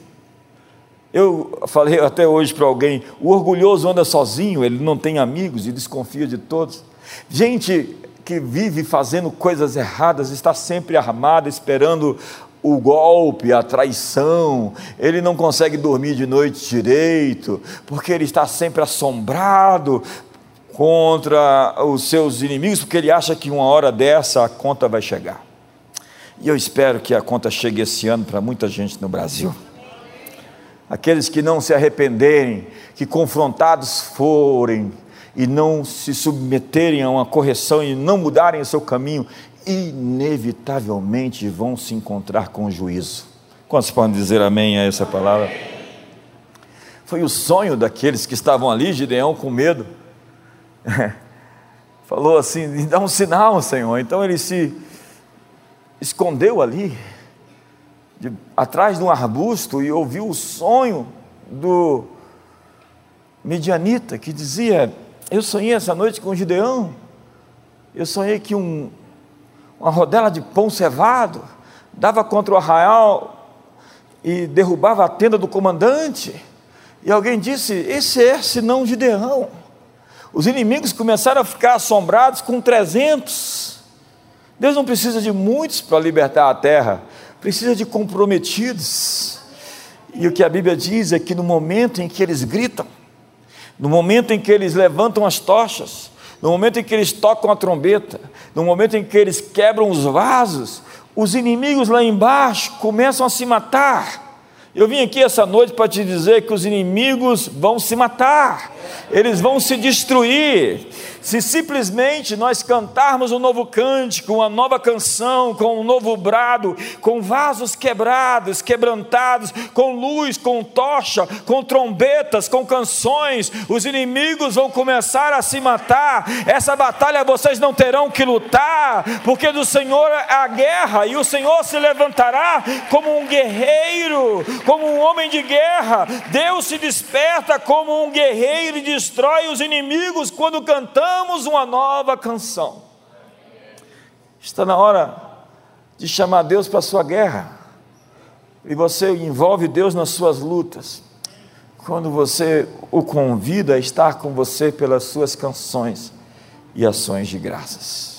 Eu 1.13 1.63
falei 1.67 2.01
até 2.01 2.27
hoje 2.27 2.55
para 2.55 2.65
alguém: 2.65 3.03
o 3.21 3.31
orgulhoso 3.31 3.89
anda 3.89 4.05
sozinho, 4.05 4.65
ele 4.65 4.83
não 4.83 4.97
tem 4.97 5.19
amigos 5.19 5.67
e 5.67 5.73
desconfia 5.73 6.27
de 6.27 6.39
todos. 6.39 6.83
Gente 7.29 7.97
que 8.25 8.41
vive 8.41 8.85
fazendo 8.85 9.31
coisas 9.31 9.77
erradas 9.77 10.31
está 10.31 10.55
sempre 10.55 10.97
armada, 10.97 11.49
esperando 11.49 12.17
o 12.63 12.79
golpe, 12.79 13.53
a 13.53 13.63
traição, 13.63 14.73
ele 14.99 15.21
não 15.21 15.35
consegue 15.35 15.77
dormir 15.77 16.15
de 16.15 16.27
noite 16.27 16.69
direito, 16.69 17.61
porque 17.85 18.13
ele 18.13 18.25
está 18.25 18.47
sempre 18.47 18.83
assombrado 18.83 20.03
contra 20.73 21.75
os 21.85 22.05
seus 22.05 22.41
inimigos, 22.41 22.81
porque 22.81 22.97
ele 22.97 23.11
acha 23.11 23.35
que 23.35 23.51
uma 23.51 23.65
hora 23.65 23.91
dessa 23.91 24.45
a 24.45 24.49
conta 24.49 24.89
vai 24.89 25.03
chegar. 25.03 25.52
E 26.43 26.49
eu 26.49 26.57
espero 26.57 26.99
que 26.99 27.15
a 27.15 27.23
conta 27.23 27.49
chegue 27.53 27.83
esse 27.83 28.09
ano 28.09 28.25
para 28.25 28.41
muita 28.41 28.67
gente 28.67 29.01
no 29.01 29.09
Brasil. 29.09 29.55
Aqueles 30.91 31.29
que 31.29 31.41
não 31.41 31.61
se 31.61 31.73
arrependerem, 31.73 32.67
que 32.97 33.07
confrontados 33.07 34.01
forem 34.01 34.93
e 35.37 35.47
não 35.47 35.85
se 35.85 36.13
submeterem 36.13 37.01
a 37.01 37.09
uma 37.09 37.25
correção 37.25 37.81
e 37.81 37.95
não 37.95 38.19
mudarem 38.19 38.61
o 38.61 38.65
seu 38.65 38.81
caminho, 38.81 39.25
inevitavelmente 39.65 41.49
vão 41.49 41.77
se 41.77 41.95
encontrar 41.95 42.49
com 42.49 42.65
o 42.65 42.71
juízo. 42.73 43.25
Quantos 43.69 43.93
podem 43.93 44.13
dizer 44.13 44.43
amém 44.43 44.81
a 44.81 44.83
essa 44.83 45.07
palavra? 45.07 45.49
Foi 47.07 47.23
o 47.23 47.29
sonho 47.29 47.77
daqueles 47.77 48.27
que 48.27 48.35
estavam 48.35 48.69
ali, 48.69 48.93
Gideão 48.93 49.33
com 49.33 49.49
medo. 49.49 49.87
Falou 52.05 52.37
assim: 52.37 52.85
dá 52.87 52.99
um 52.99 53.07
sinal, 53.07 53.63
Senhor. 53.63 53.97
Então 53.99 54.25
ele 54.25 54.37
se 54.37 54.75
escondeu 56.03 56.61
ali, 56.61 56.99
de, 58.19 58.33
atrás 58.57 58.99
de 58.99 59.05
um 59.05 59.11
arbusto, 59.11 59.81
e 59.81 59.93
ouviu 59.93 60.29
o 60.29 60.35
sonho 60.35 61.07
do 61.49 62.05
medianita 63.45 64.19
que 64.19 64.33
dizia: 64.33 64.93
Eu 65.31 65.43
sonhei 65.43 65.73
essa 65.73 65.95
noite 65.95 66.21
com 66.21 66.35
Gideão, 66.35 66.93
Eu 67.95 68.05
sonhei 68.05 68.41
que 68.41 68.55
um, 68.55 68.91
uma 69.79 69.91
rodela 69.91 70.29
de 70.29 70.41
pão 70.41 70.69
cevado 70.69 71.41
dava 71.93 72.25
contra 72.25 72.55
o 72.55 72.57
arraial 72.57 73.49
e 74.25 74.49
derrubava 74.49 75.05
a 75.05 75.09
tenda 75.09 75.39
do 75.39 75.47
comandante. 75.47 76.35
E 77.05 77.13
alguém 77.13 77.39
disse: 77.39 77.75
Esse 77.75 78.25
é 78.25 78.43
senão 78.43 78.85
Gideão. 78.85 79.49
Os 80.33 80.49
inimigos 80.49 80.93
começaram 80.93 81.43
a 81.43 81.45
ficar 81.45 81.75
assombrados 81.75 82.41
com 82.41 82.61
300. 82.61 83.82
Deus 84.59 84.75
não 84.75 84.85
precisa 84.85 85.21
de 85.21 85.33
muitos 85.33 85.81
para 85.81 85.99
libertar 85.99 86.51
a 86.51 86.55
terra, 86.55 87.03
precisa 87.41 87.75
de 87.75 87.85
comprometidos. 87.85 89.39
E 90.15 90.27
o 90.27 90.33
que 90.33 90.45
a 90.45 90.49
Bíblia 90.49 90.77
diz 90.77 91.13
é 91.13 91.19
que 91.19 91.35
no 91.35 91.43
momento 91.43 92.01
em 92.01 92.09
que 92.09 92.23
eles 92.23 92.45
gritam, 92.45 92.87
no 93.79 93.89
momento 93.89 94.33
em 94.33 94.39
que 94.39 94.53
eles 94.53 94.75
levantam 94.75 95.27
as 95.27 95.39
tochas, 95.39 96.11
no 96.41 96.51
momento 96.51 96.79
em 96.79 96.85
que 96.85 96.95
eles 96.95 97.13
tocam 97.13 97.51
a 97.51 97.57
trombeta, 97.57 98.21
no 98.55 98.65
momento 98.65 98.97
em 98.97 99.05
que 99.05 99.17
eles 99.17 99.41
quebram 99.41 99.89
os 99.89 100.05
vasos, 100.05 100.83
os 101.15 101.35
inimigos 101.35 101.89
lá 101.89 102.03
embaixo 102.03 102.73
começam 102.81 103.25
a 103.25 103.31
se 103.31 103.47
matar. 103.47 104.33
Eu 104.75 104.89
vim 104.89 105.03
aqui 105.03 105.23
essa 105.23 105.45
noite 105.45 105.73
para 105.75 105.87
te 105.87 106.03
dizer 106.05 106.47
que 106.47 106.53
os 106.53 106.65
inimigos 106.65 107.47
vão 107.47 107.79
se 107.79 107.95
matar, 107.95 108.72
eles 109.11 109.41
vão 109.41 109.61
se 109.61 109.77
destruir. 109.77 110.87
Se 111.23 111.41
simplesmente 111.41 112.35
nós 112.35 112.65
cantarmos 112.65 113.31
um 113.31 113.39
novo 113.39 113.65
cântico, 113.65 114.35
uma 114.35 114.49
nova 114.49 114.81
canção, 114.81 115.55
com 115.55 115.81
um 115.81 115.85
novo 115.85 116.17
brado, 116.17 116.77
com 117.01 117.23
vasos 117.23 117.77
quebrados, 117.77 118.61
quebrantados, 118.61 119.53
com 119.73 119.95
luz, 119.95 120.37
com 120.37 120.65
tocha, 120.65 121.25
com 121.47 121.63
trombetas, 121.63 122.49
com 122.49 122.67
canções, 122.67 123.53
os 123.69 123.87
inimigos 123.87 124.57
vão 124.57 124.69
começar 124.69 125.33
a 125.33 125.43
se 125.43 125.61
matar. 125.61 126.25
Essa 126.45 126.75
batalha 126.75 127.23
vocês 127.23 127.61
não 127.61 127.73
terão 127.73 128.11
que 128.11 128.25
lutar, 128.25 129.05
porque 129.23 129.53
do 129.53 129.65
Senhor 129.65 130.11
é 130.11 130.35
a 130.35 130.49
guerra 130.49 131.07
e 131.07 131.17
o 131.17 131.23
Senhor 131.23 131.63
se 131.63 131.79
levantará 131.79 132.65
como 132.91 133.17
um 133.21 133.29
guerreiro, 133.29 134.45
como 134.67 134.89
um 134.89 134.99
homem 134.99 135.31
de 135.31 135.41
guerra. 135.43 136.07
Deus 136.31 136.67
se 136.67 136.79
desperta 136.79 137.61
como 137.61 138.05
um 138.05 138.11
guerreiro 138.11 138.72
e 138.79 138.83
destrói 138.83 139.49
os 139.49 139.61
inimigos 139.61 140.31
quando 140.31 140.63
cantamos 140.63 141.47
uma 141.47 141.65
nova 141.67 142.17
canção. 142.17 142.83
Está 144.41 144.65
na 144.65 144.77
hora 144.77 145.15
de 145.97 146.09
chamar 146.09 146.43
Deus 146.43 146.67
para 146.67 146.81
a 146.81 146.83
sua 146.83 147.03
guerra. 147.03 147.59
E 148.65 148.75
você 148.75 149.11
envolve 149.11 149.69
Deus 149.69 149.95
nas 149.95 150.11
suas 150.11 150.41
lutas. 150.41 151.03
Quando 151.79 152.11
você 152.11 152.69
o 152.91 153.03
convida 153.03 153.75
a 153.75 153.79
estar 153.79 154.15
com 154.15 154.33
você 154.33 154.71
pelas 154.71 155.05
suas 155.05 155.35
canções 155.35 156.13
e 156.75 156.87
ações 156.87 157.29
de 157.29 157.39
graças. 157.39 158.12